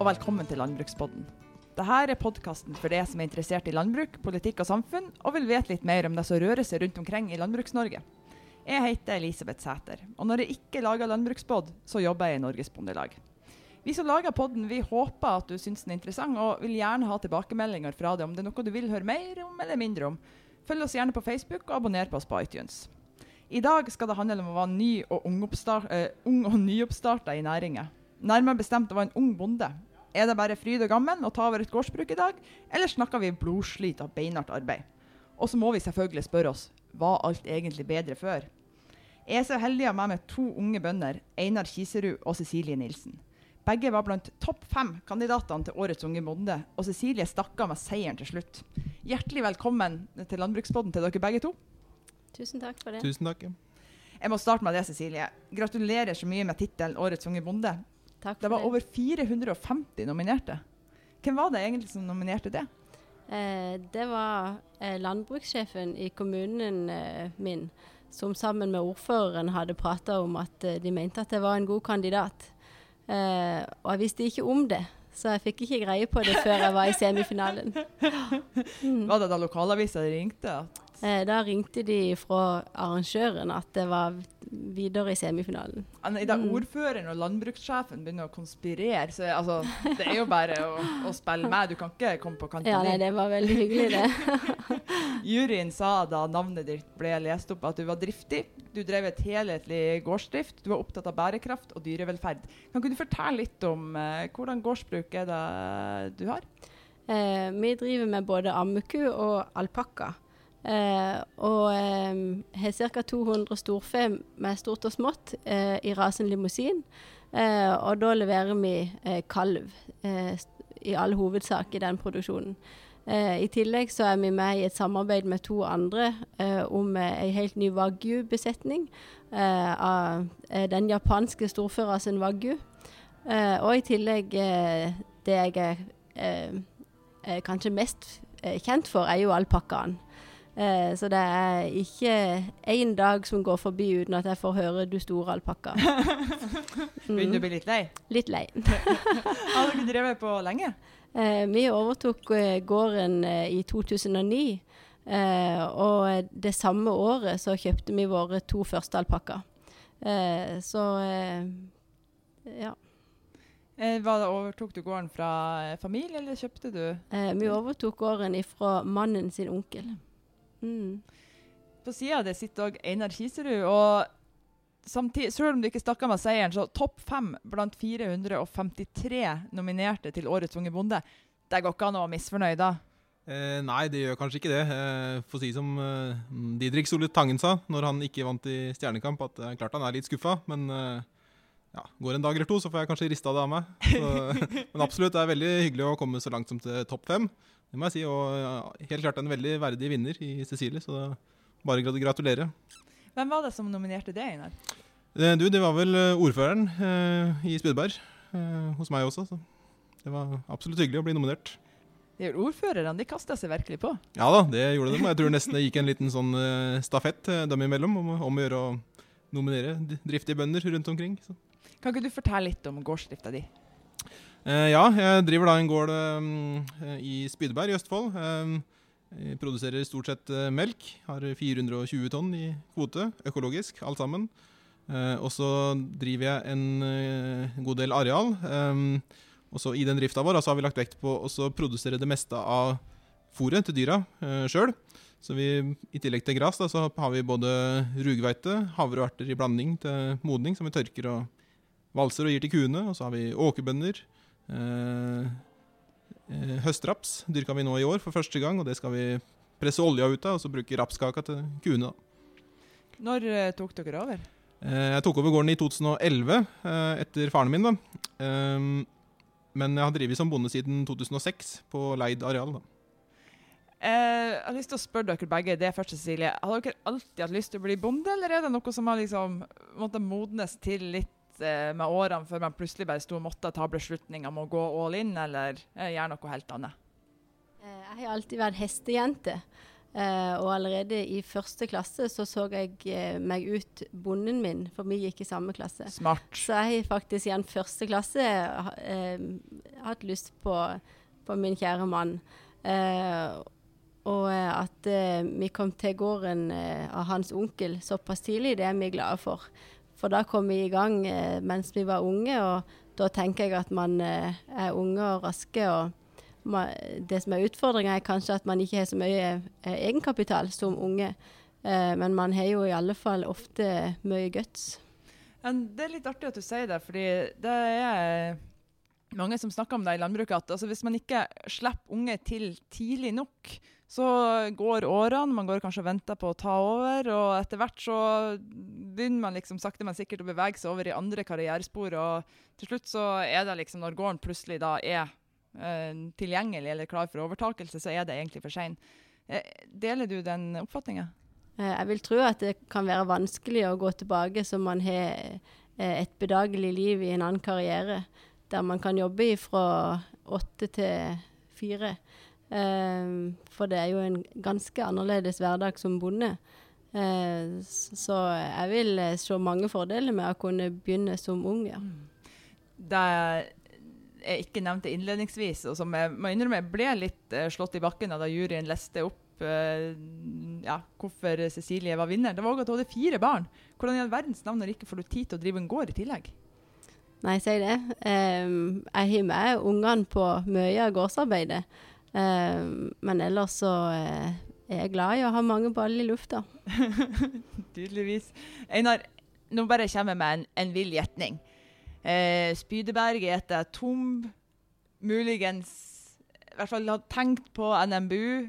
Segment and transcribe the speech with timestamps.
[0.00, 1.26] og velkommen til Landbrukspodden.
[1.76, 5.48] Dette er podkasten for deg som er interessert i landbruk, politikk og samfunn, og vil
[5.48, 8.00] vite litt mer om det som rører seg rundt omkring i Landbruks-Norge.
[8.64, 12.72] Jeg heter Elisabeth Sæter, og når jeg ikke lager landbrukspod, så jobber jeg i Norges
[12.72, 13.12] Bondelag.
[13.84, 17.10] Vi som lager podden, vi håper at du syns den er interessant, og vil gjerne
[17.10, 20.08] ha tilbakemeldinger fra deg om det er noe du vil høre mer om eller mindre
[20.08, 20.18] om.
[20.64, 22.86] Følg oss gjerne på Facebook, og abonner på oss på iTunes.
[23.52, 27.36] I dag skal det handle om å være ny og ung, uh, ung og nyoppstarta
[27.36, 27.90] i næringa.
[28.20, 29.68] Nærmere bestemt å være en ung bonde.
[30.10, 32.38] Er det bare fryd og gammen å ta over et gårdsbruk i dag,
[32.74, 34.82] eller snakker vi blodslit av beinhardt arbeid?
[35.38, 38.46] Og så må vi selvfølgelig spørre oss var alt egentlig bedre før?
[39.28, 42.74] Jeg er så heldig å ha med meg to unge bønder, Einar Kiserud og Cecilie
[42.78, 43.14] Nilsen.
[43.68, 47.78] Begge var blant topp fem kandidatene til Årets unge bonde, og Cecilie stakk av med
[47.78, 48.62] seieren til slutt.
[49.06, 51.52] Hjertelig velkommen til Landbrukspodden til dere begge to.
[52.34, 53.04] Tusen takk for det.
[53.06, 53.46] Tusen takk.
[54.20, 55.30] Jeg må starte med det, Cecilie.
[55.54, 57.76] Gratulerer så mye med tittelen Årets unge bonde.
[58.20, 58.66] Takk det var det.
[58.68, 60.58] over 450 nominerte.
[61.22, 62.66] Hvem var det egentlig som nominerte det?
[63.30, 67.68] Eh, det var eh, landbrukssjefen i kommunen eh, min
[68.10, 71.68] som sammen med ordføreren hadde prata om at eh, de mente at jeg var en
[71.68, 72.48] god kandidat.
[73.06, 74.82] Eh, og jeg visste ikke om det,
[75.14, 77.72] så jeg fikk ikke greie på det før jeg var i semifinalen.
[78.82, 79.06] Mm.
[79.10, 80.56] Var det da lokalavisa ringte?
[80.62, 84.18] Eh, da ringte de fra arrangøren at det var
[84.50, 85.84] videre i semifinalen.
[86.20, 86.50] I dag mm.
[86.54, 90.70] ordføreren og landbrukssjefen begynner å konspirere, så altså, det er jo bare å,
[91.08, 91.70] å, spille med.
[91.70, 92.72] Du kan ikke komme på kanten.
[92.72, 94.40] Ja, nei, det var veldig hyggelig, det.
[95.30, 98.44] Juryen sa da navnet ditt ble lest opp, at du var driftig.
[98.74, 100.64] Du drev et helhetlig gårdsdrift.
[100.64, 102.42] Du var opptatt av bærekraft og dyrevelferd.
[102.70, 105.44] Kan ikke du fortelle litt om eh, hvordan gårdsbruk er det
[106.20, 106.46] du har?
[107.10, 110.12] Eh, vi driver med både ammeku og alpakka.
[110.60, 111.64] Uh, og
[112.12, 113.02] um, har ca.
[113.02, 116.82] 200 storfe med stort og smått eh, i rasen limousin.
[117.32, 118.74] Uh, og da leverer vi
[119.28, 119.70] kalv
[120.80, 122.56] i all hovedsak i den produksjonen.
[123.40, 126.12] I tillegg så er vi med i et samarbeid med to andre
[126.68, 128.84] om en helt ny wagyu-besetning
[129.32, 130.26] av
[130.70, 132.58] den japanske storferasen wagyu.
[133.60, 134.30] og i tillegg
[135.26, 135.56] det jeg
[136.14, 139.98] er kanskje mest kjent for, er jo alpakkaen.
[140.60, 142.14] Eh, så det er ikke
[142.68, 145.72] én dag som går forbi uten at jeg får høre 'du store alpakka'.
[147.06, 147.82] Begynner du å bli litt lei?
[148.12, 148.42] Litt lei.
[149.54, 150.74] Har dere drevet på lenge?
[151.14, 154.60] Eh, vi overtok eh, gården eh, i 2009.
[155.06, 159.40] Eh, og det samme året så kjøpte vi våre to første alpakkaer.
[160.04, 160.84] Eh, så
[162.60, 162.74] ja.
[163.80, 166.96] Hva Overtok du gården fra familie, eller kjøpte du?
[167.10, 169.96] vi overtok gården fra mannen sin onkel.
[170.62, 171.00] Mm.
[171.84, 173.64] På sida av det sitter òg Einar Kiserud.
[173.64, 179.52] og samtidig, Selv om du ikke stakk av med seieren, så topp fem blant 453
[179.52, 181.02] nominerte til Årets unge bonde.
[181.50, 182.74] Det går ikke an å være misfornøyd da?
[183.30, 184.62] Eh, nei, det gjør kanskje ikke det.
[184.74, 186.20] Eh, for å si som eh,
[186.60, 189.98] Didrik Solid Tangen sa når han ikke vant i Stjernekamp, at eh, klart han er
[189.98, 191.02] litt skuffa, men eh,
[191.76, 193.68] ja, går en dag eller to, så får jeg kanskje rista det av meg.
[193.86, 194.10] Så,
[194.72, 197.28] men absolutt, det er veldig hyggelig å komme så langt som til topp fem.
[197.70, 201.12] Det må jeg si, og helt klart en veldig verdig vinner i Cecilie, så
[201.66, 202.50] bare gratulerer.
[203.14, 204.54] Hvem var det som nominerte det, Einar?
[205.18, 207.94] Eh, du, det var vel eh, ordføreren eh, i Spydberg
[208.34, 209.26] eh, hos meg også.
[209.26, 209.38] Så
[210.04, 211.54] det var absolutt hyggelig å bli nominert.
[212.20, 213.94] Ordførerne, de kasta seg virkelig på?
[214.18, 215.04] Ja da, det gjorde de.
[215.06, 218.44] Jeg tror nesten det gikk en liten sånn uh, stafett dem imellom om, om, å
[218.44, 218.74] gjøre å
[219.32, 219.72] nominere
[220.04, 221.14] driftige bønder rundt omkring.
[221.24, 221.32] Så.
[221.80, 223.40] Kan ikke du fortelle litt om gårdsdrifta di?
[224.40, 228.14] Uh, ja, jeg driver da en gård uh, i Spydeberg i Østfold.
[228.16, 228.60] Uh,
[229.20, 230.86] jeg produserer stort sett melk.
[231.08, 234.28] Har 420 tonn i kvote, økologisk, alt sammen.
[234.90, 238.30] og så driver jeg en god del areal.
[238.46, 239.02] Um,
[239.50, 242.78] også I den drifta vår har vi lagt vekt på å produsere det meste av
[243.34, 244.72] fôret til dyra uh, sjøl.
[245.20, 245.58] Så vi,
[245.92, 247.50] I tillegg til gress så har vi både
[247.98, 251.26] rugveite, havre og erter i blanding til modning, som vi tørker og
[251.98, 252.86] valser og gir til kuene.
[252.88, 254.00] Og så har vi åkerbønner.
[254.50, 255.26] Eh,
[256.34, 259.04] eh, høstraps dyrka vi nå i år for første gang, og det skal vi
[259.60, 261.92] presse olja ut av og så bruke rapskaka til kuene.
[263.00, 264.24] Når uh, tok dere over?
[264.60, 267.64] Jeg tok over gården i 2011 uh, etter faren min.
[267.64, 267.72] da.
[268.20, 268.82] Um,
[269.56, 272.58] men jeg har drevet som bonde siden 2006 på leid areal.
[272.58, 272.60] da.
[273.80, 276.34] jeg har lyst til å spørre dere begge det først, Cecilie.
[276.42, 279.00] Har dere alltid hatt lyst til å bli bonde, eller er det noe som har
[279.00, 279.40] liksom,
[279.80, 283.66] måttet modnes til litt eh, med årene før man plutselig bare sto og måtte ta
[283.70, 286.86] beslutninger om å gå all in, eller eh, gjøre noe helt annet?
[287.62, 289.36] Eh, jeg har alltid vært hestejente.
[289.90, 294.86] Eh, og allerede i første klasse så så jeg eh, meg ut bonden min, for
[294.86, 295.88] vi gikk i samme klasse.
[295.90, 296.28] Smart.
[296.30, 298.26] Så jeg har faktisk igjen første klasse
[298.78, 299.24] eh,
[299.82, 300.54] hatt lyst på,
[301.26, 302.20] på min kjære mann.
[302.62, 303.40] Eh,
[304.08, 308.68] og eh, at eh, vi kom til gården eh, av hans onkel såpass tidlig, det
[308.68, 309.50] er vi glade for.
[310.00, 313.58] For da kom vi i gang eh, mens vi var unge, og da tenker jeg
[313.58, 315.66] at man eh, er unge og raske.
[315.68, 315.96] og
[317.04, 320.78] det som er utfordringa, er kanskje at man ikke har så mye eh, egenkapital som
[320.78, 321.14] unge.
[321.60, 323.64] Men man har jo i alle fall ofte
[324.08, 324.78] mye guts.
[325.44, 327.02] Det er litt artig at du sier det, fordi
[327.36, 328.38] det er
[329.18, 332.52] mange som snakker om det i landbruket, at altså, hvis man ikke slipper unge til
[332.70, 333.54] tidlig nok,
[333.90, 334.06] så
[334.54, 337.96] går årene, man går kanskje og venter på å ta over, og etter hvert så
[338.38, 342.70] begynner man liksom sakte, men sikkert å bevege seg over i andre karrierespor, og til
[342.70, 345.10] slutt så er det liksom, når gården plutselig da er
[345.58, 348.78] eh, tilgjengelig eller klar for overtakelse, så er det egentlig for sent.
[349.26, 351.08] Eh, deler du den oppfatninga?
[351.58, 355.40] Eh, Jeg vil tro at det kan være vanskelig å gå tilbake så man har
[355.80, 358.02] et bedagelig liv i en annen karriere,
[358.50, 359.64] der man kan jobbe fra
[360.26, 361.16] åtte til
[361.58, 361.96] fire.
[362.50, 363.12] Eh,
[363.54, 366.32] For det er jo en ganske annerledes hverdag som bonde.
[366.92, 371.66] Eh, Så jeg vil eh, se mange fordeler med å kunne begynne som ung.
[371.70, 371.78] Ja.
[372.80, 373.06] Det
[374.20, 377.80] jeg ikke nevnte innledningsvis, og som jeg må innrømme jeg ble litt eh, slått i
[377.80, 379.94] bakken da juryen leste opp eh,
[380.66, 383.46] ja, hvorfor Cecilie var vinner, det var at hun hadde fire barn.
[383.80, 385.96] Hvordan i all verdens navn har ikke får tid til å drive en gård i
[386.02, 386.28] tillegg?
[387.26, 387.76] Nei, si det.
[388.00, 391.62] Um, jeg har med ungene på mye av gårdsarbeidet.
[392.14, 394.30] Um, men ellers så uh,
[394.70, 396.40] er jeg glad i å ha mange baller i lufta.
[397.76, 398.30] Tydeligvis.
[398.72, 399.04] Einar,
[399.52, 401.36] nå bare kommer jeg med en, en vill gjetning.
[402.00, 404.24] Uh, Spydeberg er etter tom,
[405.04, 405.76] muligens
[406.50, 408.48] i hvert fall har tenkt på NMBU.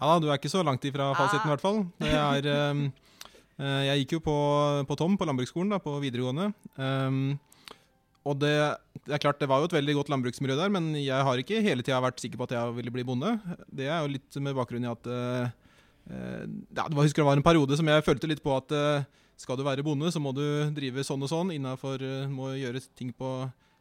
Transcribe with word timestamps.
Ja, 0.00 0.16
du 0.18 0.30
er 0.30 0.38
ikke 0.38 0.50
så 0.50 0.62
langt 0.66 0.84
ifra 0.88 1.10
fasiten, 1.14 1.46
i 1.46 1.52
hvert 1.52 1.62
fall. 1.62 1.84
Det 2.00 2.10
er, 2.16 2.70
um, 2.70 2.86
uh, 3.60 3.82
jeg 3.86 4.04
gikk 4.04 4.16
jo 4.16 4.24
på, 4.30 4.36
på 4.88 4.96
Tom 4.98 5.18
på 5.20 5.28
landbruksskolen, 5.28 5.74
da, 5.74 5.82
på 5.82 5.98
videregående. 6.02 6.52
Ehm, 6.80 7.36
og 8.28 8.36
det, 8.36 8.52
det 9.06 9.14
er 9.16 9.22
klart, 9.22 9.38
det 9.40 9.48
var 9.48 9.62
jo 9.62 9.70
et 9.70 9.76
veldig 9.78 9.94
godt 9.96 10.10
landbruksmiljø 10.12 10.56
der, 10.58 10.72
men 10.72 10.92
jeg 11.00 11.24
har 11.24 11.40
ikke 11.40 11.62
hele 11.64 11.84
tida 11.84 12.02
vært 12.04 12.20
sikker 12.20 12.40
på 12.40 12.48
at 12.48 12.52
jeg 12.58 12.74
ville 12.76 12.92
bli 12.92 13.04
bonde. 13.08 13.32
Det 13.72 13.88
er 13.88 14.02
jo 14.02 14.12
litt 14.12 14.40
med 14.44 14.56
bakgrunn 14.58 14.84
i 14.84 14.90
at 14.90 15.08
eh, 15.08 15.54
ja, 16.10 16.84
det 16.84 16.92
var, 16.92 17.06
husker 17.06 17.22
det 17.22 17.30
var 17.30 17.40
en 17.40 17.46
periode 17.46 17.78
som 17.80 17.88
jeg 17.88 18.04
følte 18.04 18.28
litt 18.28 18.42
på 18.44 18.52
at 18.52 18.74
uh, 18.74 19.06
skal 19.40 19.56
du 19.56 19.64
være 19.64 19.84
bonde, 19.86 20.10
så 20.12 20.20
må 20.20 20.34
du 20.36 20.42
drive 20.76 21.04
sånn 21.06 21.22
og 21.24 21.30
sånn 21.30 21.52
innafor 21.54 22.02
Må 22.28 22.50
gjøre 22.58 22.82
ting 22.98 23.12
på 23.16 23.28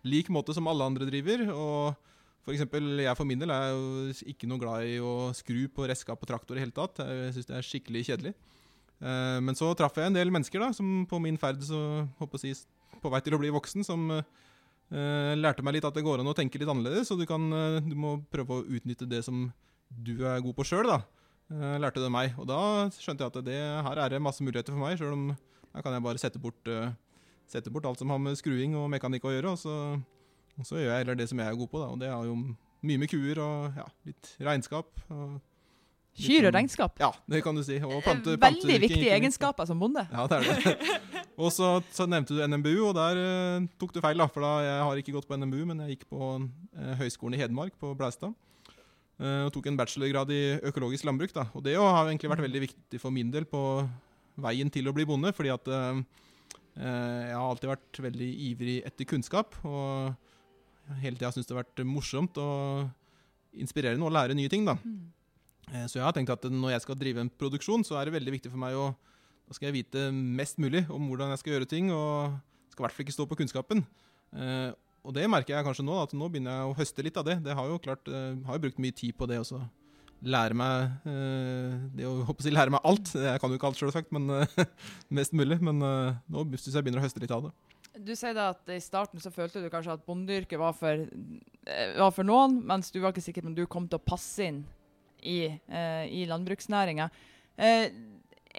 lik 0.07 0.29
måte 0.31 0.53
som 0.55 0.69
alle 0.71 0.85
andre 0.87 1.07
driver. 1.09 1.49
og 1.51 1.97
for 2.45 2.55
eksempel, 2.55 3.01
jeg 3.03 3.17
for 3.17 3.27
min 3.27 3.41
del 3.41 3.51
er 3.51 3.73
jo 3.75 4.13
ikke 4.31 4.47
noe 4.47 4.61
glad 4.61 4.87
i 4.87 4.95
å 5.03 5.33
skru 5.35 5.65
på 5.73 5.89
redskap 5.89 6.21
og 6.23 6.29
traktor 6.29 6.57
i 6.57 6.63
hele 6.63 6.73
tatt. 6.73 7.01
Jeg 7.03 7.33
syns 7.35 7.49
det 7.49 7.57
er 7.57 7.67
skikkelig 7.67 8.05
kjedelig. 8.07 8.31
Men 9.43 9.57
så 9.59 9.73
traff 9.77 9.99
jeg 9.99 10.09
en 10.09 10.15
del 10.15 10.31
mennesker 10.33 10.63
da, 10.63 10.71
som 10.73 11.03
på 11.09 11.19
min 11.21 11.37
ferd 11.37 11.61
så, 11.67 12.07
håper 12.21 12.47
jeg, 12.47 12.63
på 13.01 13.11
vei 13.13 13.21
til 13.25 13.35
å 13.37 13.39
bli 13.41 13.51
voksen, 13.55 13.85
som 13.87 14.05
uh, 14.13 15.33
lærte 15.39 15.63
meg 15.65 15.77
litt 15.77 15.87
at 15.89 15.95
det 15.97 16.03
går 16.05 16.21
an 16.23 16.31
å 16.31 16.35
tenke 16.37 16.59
litt 16.61 16.69
annerledes. 16.71 17.11
Og 17.13 17.21
du, 17.21 17.25
kan, 17.29 17.47
uh, 17.53 17.79
du 17.83 17.95
må 17.99 18.17
prøve 18.31 18.59
å 18.59 18.65
utnytte 18.67 19.07
det 19.09 19.23
som 19.27 19.47
du 19.89 20.15
er 20.27 20.43
god 20.45 20.55
på 20.59 20.67
sjøl, 20.67 20.89
da. 20.89 20.99
Uh, 21.49 21.77
lærte 21.81 22.03
det 22.03 22.11
meg. 22.13 22.35
Og 22.37 22.45
da 22.49 22.61
skjønte 22.93 23.25
jeg 23.25 23.33
at 23.33 23.41
det, 23.47 23.59
her 23.89 24.03
er 24.05 24.13
det 24.15 24.21
masse 24.23 24.45
muligheter 24.45 24.75
for 24.75 24.83
meg, 24.85 24.99
sjøl 24.99 25.15
om 25.17 25.27
her 25.75 25.85
kan 25.85 25.93
jeg 25.93 26.05
bare 26.05 26.21
sette 26.21 26.39
bort, 26.41 26.65
sette 27.49 27.69
bort 27.69 27.85
alt 27.85 27.99
som 28.01 28.09
har 28.09 28.17
med 28.21 28.37
skruing 28.39 28.73
og 28.77 28.87
mekanikk 28.89 29.27
å 29.29 29.35
gjøre. 29.35 29.51
og 29.53 29.59
så 29.61 29.75
og 30.59 30.67
så 30.67 30.75
gjør 30.75 30.89
jeg 30.91 31.03
heller 31.05 31.15
det 31.19 31.29
som 31.31 31.39
jeg 31.39 31.47
er 31.47 31.55
god 31.59 31.69
på, 31.71 31.79
da, 31.79 31.87
og 31.93 32.01
det 32.01 32.09
er 32.11 32.25
jo 32.27 32.33
mye 32.89 32.99
med 32.99 33.11
kuer 33.11 33.39
og 33.43 33.77
ja, 33.79 33.85
litt 34.09 34.33
regnskap. 34.43 34.89
Og 35.07 35.37
Kyr 36.19 36.41
og 36.41 36.49
sånn- 36.49 36.55
regnskap. 36.57 36.97
Ja, 36.99 37.11
det 37.31 37.39
kan 37.45 37.55
du 37.55 37.63
si. 37.63 37.77
Plante, 37.79 38.33
Eh, 38.33 38.41
Veldig 38.43 38.79
viktige 38.83 39.13
egenskaper 39.15 39.65
som 39.69 39.79
bonde. 39.79 40.03
Ja, 40.11 40.25
det 40.27 40.41
er 40.41 40.43
det. 40.49 40.75
og 41.39 41.49
så, 41.55 41.69
så 41.95 42.05
nevnte 42.09 42.35
du 42.35 42.41
NMBU, 42.43 42.89
og 42.89 42.93
der 42.97 43.19
eh, 43.23 43.67
tok 43.79 43.93
du 43.95 44.01
feil, 44.03 44.19
da. 44.19 44.27
For 44.27 44.43
da, 44.43 44.51
jeg 44.65 44.83
har 44.89 45.01
ikke 45.01 45.15
gått 45.15 45.27
på 45.29 45.37
NMBU, 45.39 45.61
men 45.69 45.81
jeg 45.85 45.95
gikk 45.97 46.05
på 46.11 46.29
eh, 46.35 46.93
Høgskolen 46.99 47.37
i 47.37 47.41
Hedmark, 47.41 47.77
på 47.79 47.93
Blaustad. 47.99 48.35
eh, 49.19 49.43
og 49.47 49.51
tok 49.55 49.67
en 49.71 49.77
bachelorgrad 49.79 50.31
i 50.35 50.41
økologisk 50.69 51.07
landbruk. 51.07 51.33
da. 51.35 51.47
Og 51.55 51.63
det 51.63 51.73
jo 51.77 51.83
har 51.87 52.07
egentlig 52.11 52.31
vært 52.33 52.45
veldig 52.47 52.63
viktig 52.67 52.99
for 53.01 53.15
min 53.15 53.31
del 53.31 53.45
på 53.49 53.63
veien 54.39 54.69
til 54.71 54.87
å 54.87 54.93
bli 54.95 55.05
bonde, 55.07 55.31
fordi 55.35 55.51
at 55.55 55.67
eh, 55.67 56.01
eh, 56.79 57.21
jeg 57.31 57.35
har 57.35 57.49
alltid 57.49 57.71
vært 57.73 58.01
veldig 58.09 58.29
ivrig 58.51 58.77
etter 58.87 59.07
kunnskap. 59.09 59.55
og 59.63 60.15
hele 61.03 61.19
tida 61.19 61.29
syntes 61.31 61.45
det 61.49 61.53
har 61.55 61.63
vært 61.63 61.83
morsomt 61.85 62.37
og 62.41 62.89
inspirerende 63.59 64.07
å 64.07 64.13
lære 64.13 64.33
nye 64.37 64.49
ting. 64.49 64.65
da. 64.65 64.77
Eh, 65.71 65.85
Så 65.87 65.99
jeg 65.99 66.03
har 66.07 66.13
tenkt 66.15 66.31
at 66.33 66.43
når 66.49 66.71
jeg 66.75 66.81
skal 66.81 66.95
drive 66.97 67.21
en 67.21 67.29
produksjon, 67.29 67.83
så 67.85 67.99
er 67.99 68.05
det 68.09 68.15
veldig 68.19 68.33
viktig 68.39 68.51
for 68.51 68.57
meg 68.57 68.73
å 68.75 68.89
Da 69.49 69.57
skal 69.57 69.71
jeg 69.71 69.79
vite 69.79 70.11
mest 70.13 70.59
mulig 70.61 70.83
om 70.93 71.07
hvordan 71.09 71.31
jeg 71.33 71.41
skal 71.41 71.55
gjøre 71.55 71.67
ting, 71.69 71.89
og 71.89 72.37
skal 72.69 72.83
i 72.83 72.85
hvert 72.85 72.95
fall 72.95 73.07
ikke 73.07 73.15
stå 73.15 73.25
på 73.25 73.37
kunnskapen. 73.39 73.81
Eh, 74.37 74.69
og 75.01 75.15
det 75.15 75.23
merker 75.31 75.55
jeg 75.55 75.65
kanskje 75.65 75.85
nå, 75.87 75.95
at 76.03 76.13
nå 76.13 76.27
begynner 76.29 76.53
jeg 76.53 76.69
å 76.69 76.75
høste 76.77 77.05
litt 77.07 77.17
av 77.17 77.25
det. 77.25 77.39
Det 77.47 77.55
har 77.57 77.71
jo 77.71 77.79
klart, 77.81 78.05
eh, 78.13 78.35
har 78.45 78.59
jo 78.59 78.63
brukt 78.67 78.81
mye 78.83 78.93
tid 78.93 79.17
på 79.17 79.25
det 79.31 79.39
også. 79.41 79.63
Lære 80.21 80.53
meg 80.59 81.07
eh, 81.09 81.79
det 81.97 82.05
å 82.05 82.11
håper 82.27 82.45
jeg, 82.45 82.53
lære 82.53 82.75
meg 82.75 82.85
alt. 82.91 83.09
Jeg 83.15 83.41
kan 83.41 83.49
jo 83.49 83.57
ikke 83.57 83.71
alt, 83.71 83.79
selvsagt, 83.79 84.13
men 84.13 84.29
eh, 84.37 84.53
mest 85.17 85.33
mulig. 85.33 85.57
Men 85.65 85.81
eh, 85.81 86.21
nå 86.29 86.45
syns 86.53 86.75
jeg 86.75 86.85
begynner 86.85 87.01
å 87.01 87.07
høste 87.07 87.23
litt 87.23 87.33
av 87.33 87.47
det. 87.47 87.53
Du 88.05 88.13
sier 88.13 88.37
da 88.37 88.51
at 88.53 88.69
i 88.69 88.77
starten 88.83 89.23
så 89.23 89.33
følte 89.33 89.63
du 89.63 89.71
kanskje 89.73 89.97
at 89.97 90.05
bondeyrket 90.05 90.61
var, 90.61 90.77
eh, 90.85 91.97
var 91.97 92.13
for 92.13 92.27
noen, 92.27 92.61
mens 92.69 92.93
du 92.93 93.01
var 93.01 93.15
ikke 93.15 93.25
sikker 93.25 93.47
på 93.47 93.49
om 93.49 93.57
du 93.57 93.65
kom 93.65 93.89
til 93.89 93.97
å 93.97 94.05
passe 94.13 94.45
inn 94.45 94.61
i, 95.25 95.39
eh, 95.49 96.27
landbruksnæringa. 96.29 97.09
Eh, 97.57 97.89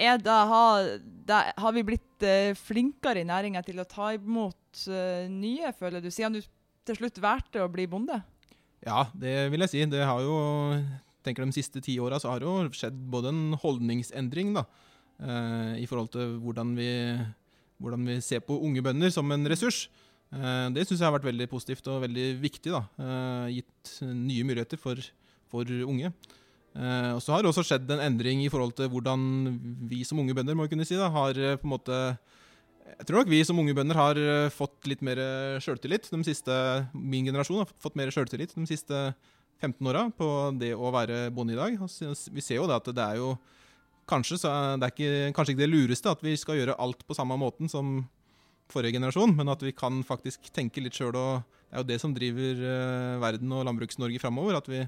det, 0.00 0.38
har, 0.52 0.88
det, 1.28 1.38
har 1.60 1.72
vi 1.76 1.84
blitt 1.84 2.24
uh, 2.24 2.56
flinkere 2.56 3.20
i 3.20 3.28
næringa 3.28 3.62
til 3.66 3.80
å 3.82 3.88
ta 3.88 4.12
imot 4.16 4.84
uh, 4.88 5.28
nye, 5.28 5.72
føler 5.76 6.02
du, 6.02 6.08
siden 6.12 6.38
du 6.38 6.40
til 6.88 6.96
slutt 6.96 7.20
valgte 7.20 7.60
å 7.60 7.70
bli 7.72 7.84
bonde? 7.90 8.16
Ja, 8.86 9.04
det 9.12 9.50
vil 9.52 9.60
jeg 9.66 9.72
si. 9.72 9.84
Det 9.92 10.00
har 10.00 10.22
jo 10.24 10.38
tenker 11.20 11.44
De 11.44 11.52
siste 11.52 11.82
ti 11.84 11.98
åra 12.00 12.16
har 12.24 12.40
jo 12.40 12.62
skjedd 12.72 12.96
både 13.12 13.28
en 13.28 13.58
holdningsendring 13.60 14.54
da, 14.56 14.64
uh, 15.20 15.76
i 15.76 15.84
forhold 15.90 16.08
til 16.14 16.38
hvordan 16.40 16.72
vi, 16.78 16.90
hvordan 17.76 18.08
vi 18.08 18.20
ser 18.24 18.40
på 18.46 18.56
unge 18.56 18.80
bønder 18.84 19.12
som 19.12 19.28
en 19.32 19.48
ressurs. 19.50 19.88
Det 20.30 20.84
syns 20.86 21.00
jeg 21.00 21.02
har 21.02 21.14
vært 21.16 21.26
veldig 21.26 21.48
positivt 21.50 21.88
og 21.90 22.04
veldig 22.04 22.24
viktig. 22.38 22.70
da, 22.70 22.84
Gitt 23.50 23.96
nye 24.06 24.44
muligheter 24.46 24.78
for, 24.78 25.00
for 25.50 25.66
unge. 25.82 26.12
Eh, 26.70 27.12
og 27.16 27.22
så 27.22 27.34
har 27.34 27.42
det 27.42 27.50
også 27.50 27.64
skjedd 27.66 27.88
en 27.90 28.02
endring 28.04 28.44
i 28.44 28.50
forhold 28.52 28.76
til 28.78 28.90
hvordan 28.92 29.22
vi 29.90 30.04
som 30.06 30.20
unge 30.22 30.36
bønder 30.36 30.54
må 30.54 30.68
kunne 30.70 30.86
si 30.86 30.98
da, 30.98 31.08
har 31.10 31.34
eh, 31.34 31.56
på 31.58 31.66
en 31.66 31.74
måte 31.74 31.98
jeg 32.90 33.06
tror 33.08 33.20
nok 33.20 33.30
vi 33.32 33.40
som 33.46 33.58
unge 33.58 33.74
bønder 33.74 33.98
har 33.98 34.18
eh, 34.18 34.52
fått 34.54 34.86
litt 34.90 35.02
mer 35.06 35.18
sjøltillit. 35.62 36.10
Min 36.94 37.26
generasjon 37.26 37.62
har 37.62 37.70
fått 37.80 37.96
mer 37.98 38.12
sjøltillit 38.14 38.54
de 38.54 38.66
siste 38.68 39.02
15 39.60 39.90
åra 39.90 40.06
på 40.14 40.28
det 40.60 40.72
å 40.74 40.92
være 40.94 41.28
bonde 41.34 41.54
i 41.54 41.58
dag. 41.58 41.76
Vi 41.80 42.44
ser 42.44 42.60
jo 42.60 42.68
det 42.70 42.78
at 42.78 42.90
det 42.96 43.06
er 43.06 43.20
jo 43.20 43.34
kanskje, 44.10 44.40
er 44.48 44.78
det 44.80 44.88
er 44.88 44.94
ikke, 44.94 45.34
kanskje 45.36 45.54
ikke 45.54 45.64
det 45.64 45.70
lureste 45.70 46.12
at 46.12 46.22
vi 46.24 46.34
skal 46.38 46.58
gjøre 46.58 46.78
alt 46.82 47.04
på 47.06 47.16
samme 47.16 47.36
måten 47.40 47.70
som 47.70 48.00
forrige 48.70 48.98
generasjon, 48.98 49.34
men 49.36 49.50
at 49.50 49.62
vi 49.64 49.74
kan 49.74 50.02
faktisk 50.06 50.50
tenke 50.54 50.82
litt 50.82 50.96
sjøl 50.98 51.16
og 51.18 51.59
det 51.70 51.76
er 51.76 51.84
jo 51.84 51.86
det 51.86 52.00
som 52.02 52.14
driver 52.14 52.62
eh, 52.66 53.16
verden 53.22 53.52
og 53.54 53.62
Landbruks-Norge 53.68 54.18
framover. 54.18 54.56
At 54.58 54.66
vi 54.66 54.80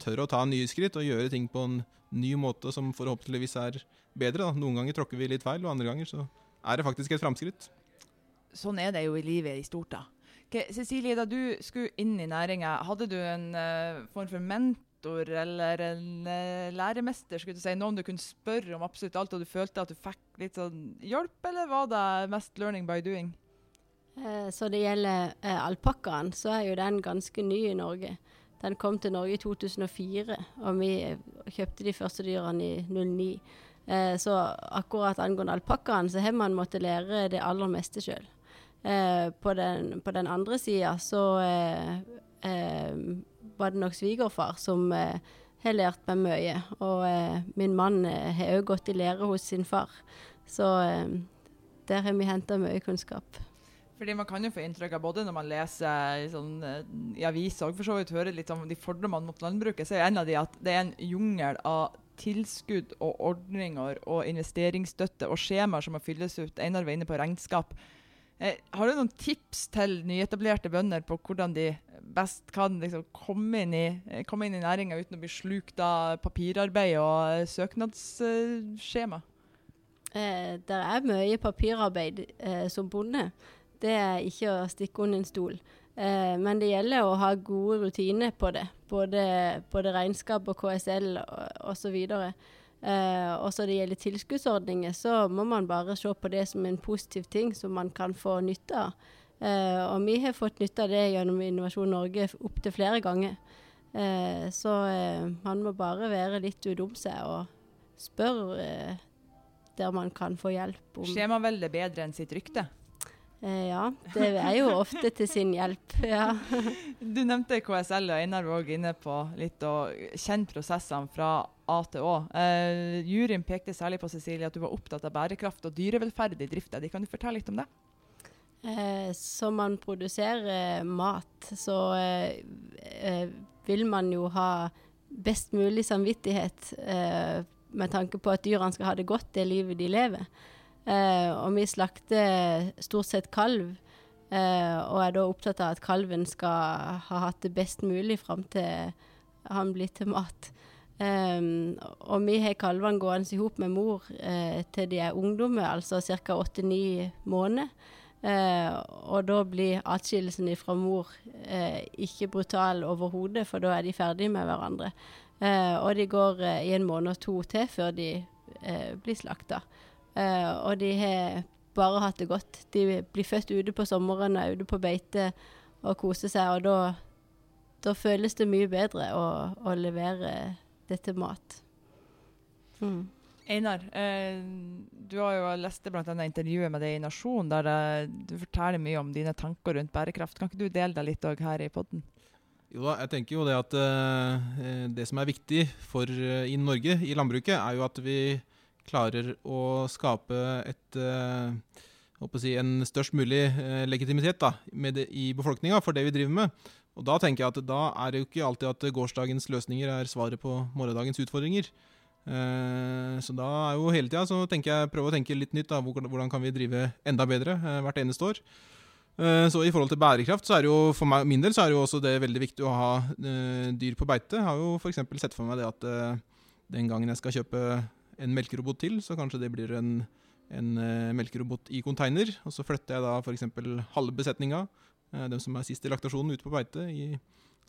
tør 0.00 0.22
å 0.24 0.30
ta 0.30 0.40
nye 0.48 0.68
skritt 0.70 0.96
og 0.96 1.04
gjøre 1.04 1.28
ting 1.32 1.44
på 1.52 1.66
en 1.68 1.82
ny 2.16 2.32
måte 2.40 2.72
som 2.72 2.94
forhåpentligvis 2.96 3.58
er 3.60 3.76
bedre. 4.16 4.46
Da. 4.46 4.54
Noen 4.56 4.80
ganger 4.80 4.96
tråkker 4.96 5.20
vi 5.20 5.28
litt 5.28 5.44
feil, 5.44 5.60
og 5.66 5.74
andre 5.74 5.90
ganger 5.90 6.08
så 6.08 6.24
er 6.64 6.80
det 6.80 6.86
faktisk 6.86 7.12
et 7.12 7.20
framskritt. 7.20 7.68
Sånn 8.56 8.80
er 8.80 8.94
det 8.96 9.04
jo 9.04 9.18
i 9.20 9.24
livet 9.26 9.60
i 9.60 9.66
stort, 9.68 9.92
da. 9.92 10.06
Okay, 10.48 10.72
Cecilie, 10.74 11.14
da 11.14 11.28
du 11.28 11.54
skulle 11.62 11.92
inn 12.00 12.16
i 12.18 12.26
næringa, 12.26 12.80
hadde 12.88 13.06
du 13.12 13.18
en 13.20 13.50
uh, 13.54 14.00
form 14.10 14.32
for 14.32 14.42
mentor 14.42 15.28
eller 15.44 15.84
en 15.92 16.08
uh, 16.26 16.72
læremester, 16.74 17.38
skulle 17.38 17.54
du 17.54 17.62
si, 17.62 17.76
noen 17.78 18.00
du 18.00 18.02
kunne 18.02 18.18
spørre 18.18 18.74
om 18.74 18.82
absolutt 18.82 19.20
alt, 19.20 19.36
og 19.36 19.44
du 19.44 19.46
følte 19.46 19.84
at 19.84 19.92
du 19.92 19.94
fikk 19.94 20.40
litt 20.42 20.58
sånn 20.58 20.96
hjelp, 21.06 21.36
eller 21.52 21.70
var 21.70 21.86
det 21.92 22.32
mest 22.34 22.58
learning 22.58 22.88
by 22.88 22.98
doing? 23.04 23.30
Eh, 24.16 24.50
så 24.50 24.68
det 24.68 24.82
gjelder 24.82 25.32
eh, 25.40 25.66
alpakkaen, 25.66 26.32
så 26.32 26.54
er 26.56 26.68
jo 26.68 26.76
den 26.78 27.00
ganske 27.02 27.42
ny 27.42 27.62
i 27.70 27.74
Norge. 27.78 28.16
Den 28.60 28.76
kom 28.76 28.98
til 28.98 29.14
Norge 29.14 29.38
i 29.38 29.40
2004, 29.40 30.36
og 30.60 30.80
vi 30.80 30.90
eh, 31.06 31.18
kjøpte 31.48 31.86
de 31.86 31.94
første 31.96 32.26
dyrene 32.26 32.66
i 32.66 32.82
2009. 32.88 33.30
Eh, 33.86 34.14
så 34.20 34.36
akkurat 34.80 35.22
angående 35.22 35.56
alpakkaen, 35.56 36.10
så 36.10 36.22
har 36.22 36.36
man 36.36 36.56
måttet 36.58 36.84
lære 36.84 37.28
det 37.32 37.42
aller 37.42 37.70
meste 37.70 38.02
sjøl. 38.04 38.26
På, 38.80 39.52
på 39.52 40.12
den 40.16 40.28
andre 40.32 40.56
sida 40.56 40.94
så 41.04 41.18
var 43.60 43.74
det 43.74 43.82
nok 43.82 43.92
svigerfar 43.92 44.54
som 44.56 44.86
har 44.88 45.76
lært 45.76 46.08
meg 46.08 46.22
mye. 46.22 46.54
Og 46.80 47.04
min 47.60 47.76
mann 47.76 48.06
har 48.08 48.54
òg 48.54 48.70
gått 48.72 48.88
i 48.88 48.96
lære 48.96 49.28
hos 49.28 49.44
sin 49.52 49.68
far. 49.68 49.92
Så 50.48 50.64
der 51.92 52.08
har 52.08 52.16
vi 52.16 52.30
henta 52.32 52.56
mye 52.56 52.80
kunnskap. 52.80 53.42
Fordi 54.00 54.16
Man 54.16 54.24
kan 54.24 54.44
jo 54.44 54.52
få 54.54 54.62
inntrykk 54.64 54.94
av 54.96 55.02
både 55.04 55.26
når 55.26 55.34
man 55.36 55.48
leser 55.50 56.22
sånn, 56.32 56.54
eh, 56.64 56.84
i 57.20 57.26
aviser 57.28 57.68
og 57.68 57.76
for 57.76 57.84
så 57.84 57.98
vidt 57.98 58.14
hører 58.16 58.32
litt 58.32 58.50
om 58.54 58.62
de 58.68 58.78
fordommene 58.80 59.28
mot 59.28 59.42
landbruket, 59.44 59.84
så 59.84 59.98
er 59.98 60.06
en 60.06 60.22
av 60.22 60.28
de 60.28 60.38
at 60.40 60.56
det 60.64 60.72
er 60.72 60.80
en 60.86 60.94
jungel 61.04 61.60
av 61.68 61.98
tilskudd 62.20 62.94
og 63.00 63.20
ordninger 63.30 64.00
og 64.08 64.24
investeringsstøtte 64.28 65.28
og 65.28 65.40
skjemaer 65.40 65.84
som 65.84 65.96
må 65.96 66.00
fylles 66.04 66.38
ut. 66.40 66.60
Einar 66.60 66.88
var 66.88 66.96
inne 66.96 67.08
på 67.08 67.18
regnskap. 67.20 67.76
Eh, 68.40 68.56
har 68.72 68.88
du 68.88 68.96
noen 68.96 69.12
tips 69.20 69.66
til 69.68 70.00
nyetablerte 70.08 70.72
bønder 70.72 71.04
på 71.04 71.18
hvordan 71.20 71.52
de 71.56 71.74
best 72.16 72.48
kan 72.56 72.80
liksom, 72.80 73.04
komme 73.12 73.66
inn 73.66 73.76
i, 73.76 73.86
eh, 74.08 74.24
komme 74.24 74.48
i 74.48 74.54
næringa 74.54 74.96
uten 74.96 75.18
å 75.18 75.20
bli 75.20 75.28
slukt 75.28 75.80
av 75.84 76.22
papirarbeid 76.24 76.96
og 76.96 77.42
eh, 77.42 77.46
søknadsskjema? 77.52 79.20
Eh, 80.10 80.56
det 80.66 80.78
er 80.80 81.04
mye 81.06 81.36
papirarbeid 81.38 82.24
eh, 82.38 82.68
som 82.72 82.88
bonde. 82.88 83.28
Det 83.80 83.92
er 83.96 84.24
ikke 84.26 84.54
å 84.54 84.70
stikke 84.70 85.04
under 85.04 85.20
en 85.20 85.28
stol. 85.28 85.60
Eh, 85.96 86.36
men 86.40 86.60
det 86.60 86.70
gjelder 86.70 87.04
å 87.04 87.18
ha 87.20 87.34
gode 87.34 87.80
rutiner 87.86 88.32
på 88.36 88.52
det. 88.56 88.66
Både, 88.90 89.22
både 89.72 89.94
regnskap 89.94 90.48
og 90.50 90.58
KSL 90.60 91.18
osv. 91.70 91.96
Eh, 92.80 93.32
og 93.36 93.50
så 93.52 93.66
det 93.68 93.76
gjelder 93.76 94.00
tilskuddsordninger, 94.00 94.92
så 94.96 95.26
må 95.28 95.44
man 95.48 95.68
bare 95.68 95.96
se 95.98 96.12
på 96.12 96.32
det 96.32 96.46
som 96.48 96.66
en 96.66 96.80
positiv 96.80 97.28
ting 97.32 97.54
som 97.56 97.74
man 97.76 97.92
kan 97.92 98.14
få 98.16 98.38
nytte 98.44 98.86
av. 98.86 99.10
Eh, 99.40 99.82
og 99.86 100.04
vi 100.04 100.18
har 100.20 100.36
fått 100.36 100.60
nytte 100.60 100.84
av 100.84 100.92
det 100.92 101.06
gjennom 101.14 101.40
Innovasjon 101.44 101.92
Norge 101.92 102.28
opptil 102.44 102.76
flere 102.76 103.00
ganger. 103.04 103.36
Eh, 103.92 104.48
så 104.54 104.74
eh, 104.86 105.24
man 105.42 105.62
må 105.64 105.72
bare 105.74 106.10
være 106.12 106.42
litt 106.44 106.66
udum 106.68 106.92
seg 106.98 107.16
og 107.26 107.48
spørre 108.00 108.60
eh, 108.62 109.00
der 109.80 109.94
man 109.96 110.12
kan 110.14 110.36
få 110.38 110.52
hjelp. 110.54 111.00
om 111.00 111.08
veldig 111.48 111.70
bedre 111.72 112.04
enn 112.04 112.14
sitt 112.14 112.32
rykte? 112.36 112.68
Eh, 113.40 113.70
ja, 113.70 113.86
det 114.12 114.26
er 114.36 114.54
jo 114.58 114.66
ofte 114.76 115.08
til 115.16 115.28
sin 115.28 115.54
hjelp. 115.56 115.94
Ja. 116.04 116.34
Du 117.00 117.22
nevnte 117.24 117.62
KSL, 117.64 118.10
og 118.12 118.18
Einar 118.20 118.44
var 118.44 118.68
inne 118.68 118.92
på 118.92 119.14
litt 119.40 119.62
å 119.64 119.90
kjenne 120.12 120.48
prosessene 120.50 121.08
fra 121.14 121.30
A 121.70 121.78
til 121.88 122.04
Å. 122.04 122.16
Eh, 122.36 123.00
juryen 123.08 123.44
pekte 123.46 123.72
særlig 123.76 124.00
på 124.02 124.10
Cecilie, 124.12 124.50
at 124.50 124.56
du 124.56 124.60
var 124.60 124.74
opptatt 124.74 125.06
av 125.08 125.14
bærekraft 125.14 125.64
og 125.64 125.76
dyrevelferd 125.76 126.36
i 126.36 126.50
drifta. 126.50 126.82
Kan 126.92 127.06
du 127.06 127.10
fortelle 127.10 127.38
litt 127.38 127.48
om 127.48 127.62
det? 127.62 127.66
Eh, 128.60 129.08
som 129.16 129.56
man 129.56 129.78
produserer 129.80 130.84
mat, 130.84 131.48
så 131.56 131.78
eh, 131.96 132.42
eh, 133.00 133.32
vil 133.64 133.86
man 133.88 134.12
jo 134.12 134.28
ha 134.34 134.68
best 135.08 135.56
mulig 135.56 135.86
samvittighet 135.88 136.74
eh, 136.84 137.40
med 137.72 137.90
tanke 137.90 138.20
på 138.20 138.32
at 138.34 138.44
dyrene 138.44 138.76
skal 138.76 138.90
ha 138.90 138.96
det 138.98 139.08
godt 139.08 139.32
det 139.34 139.48
livet 139.48 139.80
de 139.80 139.88
lever. 139.88 140.28
Eh, 140.90 141.30
og 141.36 141.54
vi 141.54 141.66
slakter 141.70 142.70
stort 142.82 143.06
sett 143.10 143.30
kalv, 143.34 143.76
eh, 144.32 144.78
og 144.80 145.02
er 145.04 145.14
da 145.14 145.26
opptatt 145.28 145.62
av 145.62 145.76
at 145.76 145.82
kalven 145.84 146.24
skal 146.26 146.98
ha 147.06 147.20
hatt 147.26 147.42
det 147.44 147.52
best 147.54 147.84
mulig 147.86 148.18
fram 148.22 148.42
til 148.50 148.90
han 149.50 149.70
blir 149.76 149.92
til 149.94 150.10
mat. 150.10 150.50
Eh, 151.00 151.38
og 152.10 152.26
vi 152.26 152.40
har 152.42 152.58
kalvene 152.58 153.00
gående 153.00 153.30
i 153.30 153.38
hop 153.40 153.60
med 153.62 153.72
mor 153.76 154.04
eh, 154.18 154.64
til 154.74 154.90
de 154.90 155.00
er 155.06 155.16
ungdommer, 155.16 155.68
altså 155.70 156.02
ca. 156.02 156.34
åtte-ni 156.34 157.10
måneder. 157.24 157.70
Eh, 158.20 158.74
og 159.08 159.24
da 159.30 159.38
blir 159.48 159.80
atskillelsen 159.88 160.50
fra 160.60 160.74
mor 160.76 161.08
eh, 161.46 161.86
ikke 162.04 162.28
brutal 162.34 162.82
overhodet, 162.84 163.46
for 163.48 163.62
da 163.62 163.78
er 163.78 163.86
de 163.86 163.94
ferdige 163.96 164.32
med 164.32 164.48
hverandre. 164.48 164.92
Og 165.40 165.94
de 165.96 166.04
går 166.04 166.42
i 166.44 166.74
en 166.76 166.84
måned 166.84 167.14
og 167.14 167.20
to 167.24 167.34
til 167.48 167.62
før 167.72 167.94
de 167.96 168.10
blir 169.00 169.16
slakta. 169.16 169.62
Eh, 170.18 170.50
og 170.66 170.80
de 170.80 170.90
har 170.98 171.42
bare 171.76 172.02
hatt 172.04 172.18
det 172.18 172.30
godt. 172.30 172.64
De 172.74 173.02
blir 173.12 173.26
født 173.26 173.52
ute 173.52 173.74
på 173.76 173.86
sommeren 173.88 174.38
og 174.40 174.56
ute 174.56 174.66
på 174.68 174.80
beite 174.82 175.30
og 175.80 175.96
koser 176.00 176.32
seg, 176.32 176.58
og 176.58 176.66
da, 176.66 176.76
da 177.86 177.94
føles 177.96 178.36
det 178.36 178.48
mye 178.50 178.68
bedre 178.70 179.12
å, 179.16 179.24
å 179.64 179.76
levere 179.78 180.34
det 180.90 181.00
til 181.06 181.16
mat. 181.20 181.60
Mm. 182.80 183.08
Einar, 183.50 183.82
eh, 183.96 184.38
du 185.10 185.16
har 185.18 185.34
jo 185.34 185.46
lest 185.58 185.88
bl.a. 185.90 186.04
intervjuet 186.22 186.70
med 186.70 186.82
deg 186.84 186.98
i 186.98 187.02
Nasjon, 187.02 187.48
der 187.50 187.66
eh, 187.66 188.06
du 188.06 188.36
forteller 188.38 188.82
mye 188.82 189.00
om 189.00 189.10
dine 189.14 189.34
tanker 189.34 189.74
rundt 189.74 189.92
bærekraft. 189.94 190.38
Kan 190.38 190.50
ikke 190.50 190.60
du 190.60 190.68
dele 190.68 190.94
deg 190.94 191.08
litt 191.08 191.26
òg 191.26 191.42
her 191.42 191.64
i 191.64 191.70
podden? 191.72 192.04
Jo 192.70 192.84
da, 192.86 193.00
jeg 193.02 193.10
tenker 193.16 193.34
jo 193.34 193.46
det 193.48 193.56
at 193.58 193.74
eh, 193.74 194.84
det 194.94 195.08
som 195.10 195.18
er 195.18 195.30
viktig 195.32 195.64
for 195.82 196.06
i 196.06 196.54
Norge, 196.60 197.00
i 197.02 197.16
landbruket, 197.18 197.56
er 197.56 197.80
jo 197.80 197.86
at 197.88 197.98
vi 198.04 198.20
klarer 198.88 199.34
å 199.44 199.86
skape 199.90 200.40
et 200.68 200.98
eh, 200.98 201.52
si, 202.40 202.54
en 202.60 202.80
størst 202.86 203.14
mulig 203.16 203.46
eh, 203.48 203.84
legitimitet 203.88 204.40
da, 204.42 204.54
det, 204.94 205.08
i 205.10 205.30
befolkninga 205.36 205.80
for 205.84 205.96
det 205.96 206.06
vi 206.08 206.14
driver 206.14 206.36
med. 206.42 206.66
Og 206.98 207.06
Da 207.06 207.20
tenker 207.22 207.44
jeg 207.44 207.52
at 207.54 207.62
da 207.66 207.82
er 208.04 208.12
det 208.12 208.20
jo 208.20 208.28
ikke 208.28 208.46
alltid 208.46 208.68
at 208.72 208.90
gårsdagens 208.96 209.48
løsninger 209.52 209.92
er 210.00 210.10
svaret 210.10 210.40
på 210.42 210.56
morgendagens 210.76 211.20
utfordringer. 211.22 211.70
Eh, 212.26 213.16
så 213.24 213.36
da 213.36 213.50
er 213.70 213.78
jo 213.78 213.94
hele 213.94 214.10
tida 214.10 214.26
så 214.28 214.42
tenker 214.50 214.72
jeg 214.72 214.90
prøve 214.92 215.12
å 215.12 215.14
tenke 215.14 215.38
litt 215.38 215.54
nytt. 215.56 215.70
da, 215.70 215.80
Hvordan 215.80 216.30
kan 216.32 216.42
vi 216.42 216.52
drive 216.54 216.90
enda 217.06 217.26
bedre 217.26 217.56
hvert 217.84 218.02
eneste 218.02 218.32
år. 218.32 218.44
Så 219.20 219.60
i 219.66 219.68
forhold 219.68 219.90
til 219.90 219.98
bærekraft, 220.00 220.46
så 220.48 220.54
er 220.56 220.62
det 220.64 220.70
jo 220.70 220.94
for 220.96 221.04
meg, 221.04 221.26
min 221.28 221.42
del 221.42 221.52
så 221.52 221.66
er 221.66 221.68
det 221.68 221.74
jo 221.74 221.82
også 221.82 221.98
det 222.00 222.14
veldig 222.22 222.40
viktig 222.40 222.64
å 222.64 222.70
ha 222.72 222.92
dyr 223.76 223.98
på 223.98 224.06
beite. 224.08 224.38
Jeg 224.38 224.46
har 224.46 224.56
jo 224.56 224.78
f.eks. 224.78 225.02
sett 225.20 225.36
for 225.36 225.44
meg 225.44 225.60
det 225.60 225.66
at 225.66 225.84
den 226.72 226.88
gangen 226.88 227.10
jeg 227.10 227.20
skal 227.20 227.34
kjøpe 227.34 227.60
en 228.20 228.36
melkerobot 228.36 228.80
til, 228.82 229.00
så 229.04 229.16
kanskje 229.18 229.40
det 229.42 229.50
blir 229.54 229.72
en, 229.78 229.90
en 230.52 230.70
eh, 230.80 231.10
melkerobot 231.16 231.72
i 231.72 231.82
container. 231.84 232.32
Og 232.44 232.54
så 232.54 232.64
flytter 232.66 232.98
jeg 232.98 233.06
da 233.06 233.16
f.eks. 233.20 233.46
halve 233.96 234.16
besetninga, 234.16 234.64
eh, 235.14 235.26
dem 235.32 235.42
som 235.42 235.56
er 235.56 235.66
sist 235.68 235.84
i 235.86 235.92
laktasjonen, 235.92 236.36
ut 236.36 236.44
på 236.44 236.52
beite 236.52 236.86
i 236.92 237.10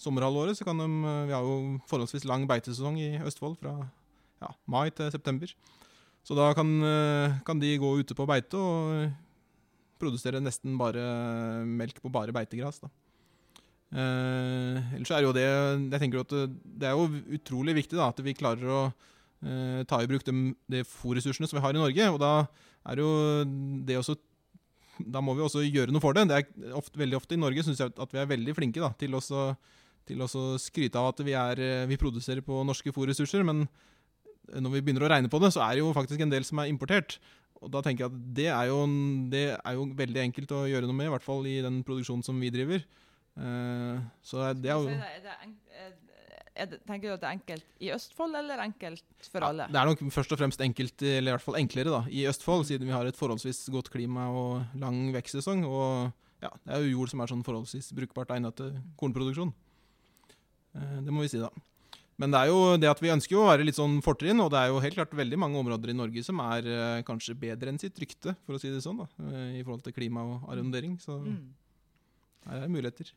sommerhalvåret. 0.01 0.59
Så 0.59 0.67
kan 0.67 0.81
de, 0.81 0.87
eh, 0.87 1.25
vi 1.31 1.35
har 1.37 1.47
jo 1.47 1.77
forholdsvis 1.91 2.27
lang 2.29 2.47
beitesesong 2.49 2.99
i 3.01 3.11
Østfold, 3.23 3.59
fra 3.61 3.77
ja, 4.41 4.53
mai 4.65 4.89
til 4.95 5.11
september. 5.13 5.53
Så 6.25 6.37
da 6.37 6.51
kan, 6.53 6.67
kan 7.45 7.57
de 7.57 7.69
gå 7.81 7.95
ute 7.97 8.13
på 8.13 8.27
beite 8.29 8.57
og 8.57 9.07
produsere 10.01 10.41
nesten 10.41 10.75
bare 10.77 11.01
melk 11.65 11.97
på 12.01 12.11
bare 12.13 12.33
beitegras. 12.35 12.77
da. 12.81 12.91
Eh, 13.91 14.77
ellers 14.95 15.11
er 15.11 15.25
jo 15.25 15.33
det 15.35 15.43
jeg 15.43 15.99
tenker 15.99 16.21
at 16.21 16.33
det 16.63 16.87
er 16.87 16.95
jo 16.95 17.09
utrolig 17.35 17.75
viktig 17.81 17.97
da, 17.99 18.07
at 18.07 18.21
vi 18.23 18.37
klarer 18.37 18.69
å 18.71 18.81
eh, 19.45 19.81
ta 19.89 20.01
i 20.01 20.09
bruk 20.09 20.25
de, 20.27 20.33
de 20.71 20.83
fòrressursene 20.87 21.49
som 21.49 21.57
vi 21.59 21.63
har 21.65 21.75
i 21.75 21.81
Norge. 21.81 22.09
Og 22.13 22.19
da 22.21 22.33
er 22.91 23.01
jo 23.03 23.11
det 23.87 23.99
også 24.01 24.17
Da 25.01 25.21
må 25.23 25.33
vi 25.33 25.41
også 25.41 25.63
gjøre 25.65 25.93
noe 25.93 26.01
for 26.03 26.13
det. 26.13 26.27
det 26.29 26.35
er 26.37 26.73
ofte, 26.77 26.99
veldig 26.99 27.17
ofte 27.17 27.33
i 27.33 27.39
Norge 27.41 27.63
syns 27.65 27.79
jeg 27.81 27.93
at 27.93 28.11
vi 28.13 28.19
er 28.21 28.27
veldig 28.29 28.53
flinke 28.53 28.81
da, 28.83 28.91
til, 28.99 29.15
å, 29.17 29.21
til 30.05 30.21
å 30.21 30.27
skryte 30.61 30.99
av 30.99 31.13
at 31.13 31.23
vi, 31.25 31.33
er, 31.33 31.61
eh, 31.61 31.87
vi 31.89 31.97
produserer 31.97 32.43
på 32.45 32.61
norske 32.67 32.93
fòrressurser. 32.93 33.45
Men 33.47 33.65
når 34.51 34.75
vi 34.75 34.81
begynner 34.81 35.07
å 35.07 35.11
regne 35.13 35.31
på 35.31 35.39
det, 35.41 35.53
så 35.55 35.63
er 35.65 35.77
det 35.77 35.85
jo 35.85 35.93
faktisk 35.95 36.21
en 36.21 36.33
del 36.33 36.45
som 36.45 36.61
er 36.61 36.69
importert. 36.69 37.17
Og 37.61 37.69
da 37.73 37.81
tenker 37.85 38.05
jeg 38.05 38.11
at 38.11 38.21
det 38.37 38.47
er, 38.49 38.69
jo, 38.71 38.83
det 39.31 39.45
er 39.53 39.77
jo 39.77 39.85
veldig 39.97 40.23
enkelt 40.23 40.53
å 40.57 40.63
gjøre 40.69 40.89
noe 40.89 40.97
med, 40.97 41.09
i 41.09 41.13
hvert 41.13 41.25
fall 41.25 41.45
i 41.49 41.59
den 41.61 41.81
produksjonen 41.87 42.25
som 42.25 42.39
vi 42.41 42.49
driver. 42.53 42.85
Eh, 43.41 43.99
så 44.25 44.51
det 44.57 44.73
er 44.73 44.81
jo 44.81 44.89
det, 46.55 46.79
tenker 46.85 47.07
du 47.07 47.13
at 47.15 47.21
det 47.21 47.27
er 47.29 47.37
enkelt 47.37 47.65
i 47.79 47.91
Østfold, 47.95 48.35
eller 48.35 48.59
enkelt 48.65 49.03
for 49.31 49.39
ja, 49.39 49.49
alle? 49.49 49.67
Det 49.71 49.79
er 49.79 49.89
nok 49.91 50.01
først 50.11 50.33
og 50.35 50.39
fremst 50.41 50.61
enkelt, 50.61 51.01
eller 51.01 51.31
i 51.31 51.35
hvert 51.35 51.45
fall 51.45 51.59
enklere, 51.61 51.93
da, 51.93 52.01
i 52.11 52.25
Østfold, 52.27 52.65
siden 52.67 52.89
vi 52.89 52.95
har 52.95 53.07
et 53.07 53.17
forholdsvis 53.19 53.63
godt 53.71 53.89
klima 53.93 54.27
og 54.35 54.77
lang 54.81 55.13
vekstsesong. 55.15 55.63
Og 55.65 56.11
ja, 56.43 56.51
det 56.65 56.75
er 56.75 56.83
jo 56.85 56.97
jord 56.99 57.13
som 57.13 57.23
er 57.23 57.31
sånn 57.31 57.43
forholdsvis 57.47 57.91
brukbart 57.97 58.33
egnet 58.35 58.57
til 58.59 58.73
kornproduksjon. 58.99 59.53
Eh, 60.75 60.97
det 61.05 61.13
må 61.13 61.23
vi 61.23 61.31
si, 61.31 61.39
da. 61.41 61.49
Men 62.21 62.29
det 62.35 62.41
er 62.43 62.51
jo 62.51 62.59
det 62.77 62.89
at 62.91 62.99
vi 63.01 63.09
ønsker 63.09 63.33
jo 63.33 63.41
å 63.45 63.47
være 63.49 63.65
litt 63.65 63.79
sånn 63.79 63.95
fortrinn, 64.05 64.43
og 64.43 64.51
det 64.53 64.59
er 64.59 64.69
jo 64.69 64.81
helt 64.83 64.97
klart 64.99 65.15
veldig 65.17 65.39
mange 65.41 65.57
områder 65.57 65.89
i 65.89 65.97
Norge 65.97 66.21
som 66.27 66.41
er 66.43 66.67
eh, 66.69 66.99
kanskje 67.07 67.33
bedre 67.39 67.71
enn 67.71 67.79
sitt 67.81 67.97
rykte, 67.97 68.35
for 68.45 68.57
å 68.57 68.61
si 68.61 68.69
det 68.69 68.83
sånn, 68.83 68.99
da, 69.01 69.07
eh, 69.31 69.57
i 69.57 69.63
forhold 69.63 69.81
til 69.87 69.95
klima 69.95 70.21
og 70.27 70.51
arrondering. 70.51 70.99
Så 71.01 71.17
Mm. 71.23 71.53
her 72.45 72.57
er 72.57 72.61
det 72.67 72.71
muligheter. 72.75 73.11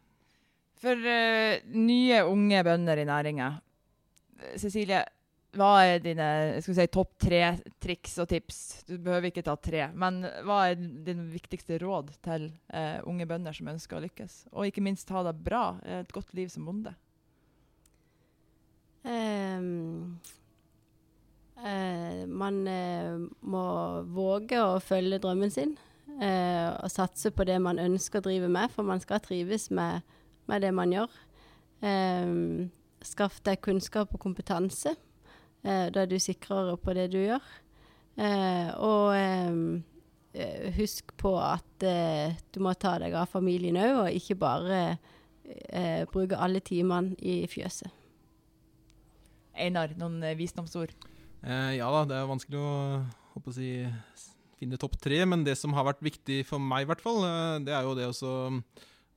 For 0.83 0.99
uh, 0.99 1.61
nye, 1.75 2.23
unge 2.29 2.63
bønder 2.67 3.01
i 3.01 3.07
næringa, 3.09 3.51
Cecilie, 4.61 5.05
hva 5.55 5.71
er 5.87 6.01
dine 6.03 6.27
si, 6.65 6.75
topp 6.91 7.15
tre 7.23 7.41
triks 7.83 8.17
og 8.19 8.27
tips? 8.33 8.59
Du 8.89 8.97
behøver 8.99 9.31
ikke 9.31 9.45
ta 9.47 9.55
tre, 9.57 9.87
men 9.95 10.25
hva 10.45 10.65
er 10.73 10.77
dine 10.77 11.29
viktigste 11.31 11.79
råd 11.83 12.11
til 12.27 12.49
uh, 12.75 12.99
unge 13.09 13.29
bønder 13.31 13.55
som 13.55 13.71
ønsker 13.71 14.01
å 14.01 14.05
lykkes? 14.05 14.41
Og 14.53 14.69
ikke 14.69 14.85
minst 14.85 15.13
ha 15.15 15.23
det 15.29 15.37
bra, 15.47 15.79
et 15.87 16.13
godt 16.13 16.35
liv 16.37 16.51
som 16.53 16.67
bonde. 16.67 16.93
Um, 19.05 20.19
uh, 21.61 22.25
man 22.27 22.63
eh, 22.67 23.19
må 23.45 23.65
våge 24.17 24.57
å 24.59 24.79
følge 24.81 25.21
drømmen 25.21 25.53
sin. 25.53 25.77
eh, 26.21 26.69
og 26.83 26.91
satse 26.93 27.31
på 27.35 27.45
det 27.49 27.57
man 27.63 27.81
ønsker 27.81 28.21
å 28.21 28.27
drive 28.29 28.49
med, 28.49 28.73
for 28.73 28.87
man 28.87 29.03
skal 29.03 29.23
trives 29.25 29.71
med, 29.75 30.03
med 30.51 30.65
det 30.65 30.73
man 30.75 30.93
gjør. 30.93 31.17
Ehm, 31.85 32.71
skaff 33.05 33.41
deg 33.45 33.61
kunnskap 33.65 34.15
og 34.15 34.21
kompetanse. 34.23 34.95
eh, 35.65 35.89
da 35.91 36.03
er 36.03 36.07
du 36.07 36.19
sikrere 36.21 36.77
på 36.77 36.95
det 36.97 37.11
du 37.13 37.19
gjør. 37.23 37.43
Eh, 38.17 38.71
og 38.79 39.15
ehm, 39.17 39.83
eh, 40.35 40.71
husk 40.77 41.17
på 41.21 41.35
at 41.41 41.83
eh, 41.83 42.37
du 42.53 42.61
må 42.61 42.75
ta 42.75 42.99
deg 43.03 43.15
av 43.15 43.27
familien 43.33 43.77
òg, 43.81 43.97
og 44.05 44.15
ikke 44.21 44.37
bare 44.39 44.81
eh, 45.45 46.05
bruke 46.13 46.39
alle 46.39 46.61
timene 46.61 47.17
i 47.19 47.43
fjøset. 47.51 47.91
Einar, 49.55 49.93
noen 49.99 50.23
visdomsord? 50.39 50.95
Eh, 51.45 51.77
ja 51.79 51.91
da, 51.93 52.05
det 52.11 52.17
er 52.19 52.31
vanskelig 52.31 52.59
å, 52.59 52.73
å 53.39 53.53
si, 53.55 53.85
finne 54.59 54.79
topp 54.81 54.97
tre, 55.03 55.21
men 55.29 55.45
det 55.47 55.55
som 55.61 55.75
har 55.77 55.87
vært 55.87 56.03
viktig 56.03 56.41
for 56.49 56.63
meg, 56.63 56.85
i 56.85 56.91
hvert 56.91 57.05
fall, 57.05 57.23
det 57.67 57.75
er 57.75 57.87
jo 57.87 57.95
det 57.99 58.09
å 58.11 58.17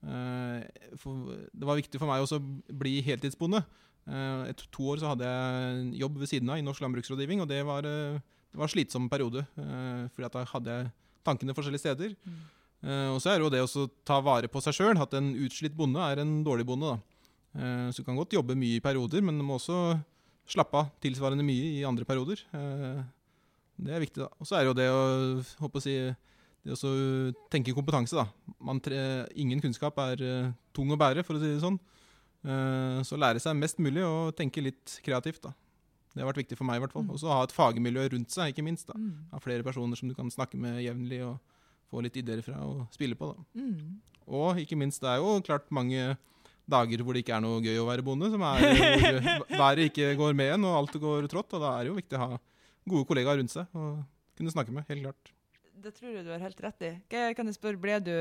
Det 0.03 1.65
var 1.65 1.79
viktig 1.79 1.99
for 1.99 2.09
meg 2.09 2.23
også 2.23 2.37
å 2.39 2.77
bli 2.79 2.99
heltidsbonde. 3.05 3.63
Eh, 4.07 4.43
etter 4.51 4.69
to 4.71 4.85
år 4.93 5.01
så 5.01 5.11
hadde 5.11 5.27
jeg 5.27 6.03
jobb 6.03 6.19
ved 6.21 6.31
siden 6.31 6.51
av 6.53 6.59
i 6.61 6.63
Norsk 6.63 6.83
landbruksrådgivning, 6.85 7.41
og 7.43 7.49
det 7.49 7.63
var, 7.67 7.83
eh, 7.83 8.19
det 8.53 8.59
var 8.59 8.69
en 8.69 8.75
slitsom 8.75 9.09
periode. 9.11 9.43
Eh, 9.57 10.07
fordi 10.13 10.27
at 10.29 10.37
da 10.37 10.45
hadde 10.53 10.77
jeg 10.77 10.91
tankene 11.27 11.57
forskjellige 11.57 11.85
steder. 11.85 12.15
Mm. 12.23 12.45
og 12.87 13.17
så 13.19 13.31
er 13.31 13.39
det 13.39 13.43
jo 13.43 13.49
det 13.49 13.61
å 13.65 13.89
ta 14.05 14.21
vare 14.21 14.47
på 14.47 14.61
seg 14.61 14.75
sjøl. 14.77 15.01
At 15.01 15.13
en 15.17 15.33
utslitt 15.33 15.75
bonde 15.75 15.97
er 15.97 16.21
en 16.21 16.43
dårlig 16.45 16.63
bonde. 16.63 16.93
da. 16.93 17.17
Eh, 17.57 17.89
så 17.91 18.01
du 18.01 18.07
kan 18.07 18.17
godt 18.17 18.35
jobbe 18.35 18.55
mye 18.57 18.77
i 18.77 18.83
perioder, 18.83 19.23
men 19.25 19.37
du 19.37 19.43
må 19.45 19.57
også 19.57 19.97
slappe 20.47 20.77
av 20.79 20.91
tilsvarende 21.03 21.45
mye 21.45 21.79
i 21.79 21.85
andre 21.87 22.05
perioder. 22.07 22.43
Eh, 22.53 23.03
det 23.77 23.93
er 23.93 24.03
viktig, 24.03 24.21
da. 24.23 24.29
Og 24.39 24.47
så 24.47 24.57
er 24.57 24.65
det 24.65 24.71
jo 24.71 24.77
det 24.77 24.87
å 24.93 25.01
håper 25.63 25.81
å 25.81 25.83
si, 25.83 25.95
det 26.67 26.75
å 26.75 26.95
tenke 27.53 27.75
kompetanse, 27.75 28.17
da. 28.17 28.27
Man 28.63 28.81
tre, 28.83 28.99
ingen 29.39 29.61
kunnskap 29.63 29.97
er 30.03 30.23
uh, 30.23 30.49
tung 30.75 30.91
å 30.91 30.99
bære, 30.99 31.23
for 31.27 31.37
å 31.37 31.41
si 31.41 31.53
det 31.53 31.63
sånn. 31.63 31.79
Uh, 32.47 32.99
så 33.07 33.19
lære 33.19 33.41
seg 33.43 33.57
mest 33.59 33.79
mulig 33.83 34.03
og 34.05 34.35
tenke 34.37 34.63
litt 34.63 34.99
kreativt, 35.05 35.41
da. 35.47 35.53
Det 36.17 36.23
har 36.23 36.31
vært 36.31 36.41
viktig 36.41 36.57
for 36.57 36.65
meg, 36.65 36.79
i 36.79 36.81
hvert 36.81 36.95
fall. 36.95 37.05
Mm. 37.05 37.11
Og 37.13 37.21
så 37.21 37.29
ha 37.29 37.43
et 37.45 37.53
fagmiljø 37.53 38.07
rundt 38.15 38.33
seg, 38.33 38.51
ikke 38.51 38.65
minst. 38.65 38.89
da. 38.89 38.97
Mm. 38.97 39.27
Ha 39.33 39.41
flere 39.43 39.65
personer 39.65 39.99
som 39.99 40.09
du 40.09 40.15
kan 40.17 40.31
snakke 40.33 40.57
med 40.59 40.79
jevnlig 40.81 41.21
og 41.27 41.37
få 41.91 42.01
litt 42.03 42.17
ideer 42.17 42.41
fra 42.45 42.57
og 42.65 42.87
spille 42.95 43.17
på. 43.19 43.29
da. 43.35 43.45
Mm. 43.61 43.99
Og 44.37 44.63
ikke 44.63 44.79
minst, 44.79 45.03
det 45.03 45.11
er 45.11 45.21
jo 45.21 45.37
klart 45.45 45.69
mange 45.71 46.15
dager 46.67 47.03
hvor 47.05 47.15
det 47.15 47.21
ikke 47.23 47.37
er 47.37 47.45
noe 47.45 47.61
gøy 47.63 47.77
å 47.79 47.87
være 47.87 48.03
bonde, 48.03 48.31
som 48.33 48.43
er 48.49 48.65
hvor 48.65 49.45
været 49.63 49.91
ikke 49.91 50.11
går 50.19 50.35
med 50.35 50.57
en 50.57 50.67
og 50.67 50.81
alt 50.81 50.99
går 51.05 51.29
trått. 51.31 51.53
Og 51.53 51.63
da 51.63 51.75
er 51.75 51.85
det 51.85 51.93
jo 51.93 51.99
viktig 52.01 52.17
å 52.17 52.25
ha 52.25 52.43
gode 52.87 53.07
kollegaer 53.07 53.39
rundt 53.39 53.53
seg 53.53 53.77
og 53.77 54.01
kunne 54.39 54.53
snakke 54.53 54.73
med. 54.73 54.89
Helt 54.89 55.05
klart. 55.05 55.36
Det 55.83 55.91
tror 55.93 56.15
jeg 56.15 56.25
du 56.25 56.31
har 56.33 56.41
helt 56.41 56.59
rett 56.63 56.81
i. 56.87 56.89
Hva- 57.11 57.33
Kan 57.37 57.45
jeg 57.51 57.55
spørre, 57.57 57.99
du, 58.03 58.11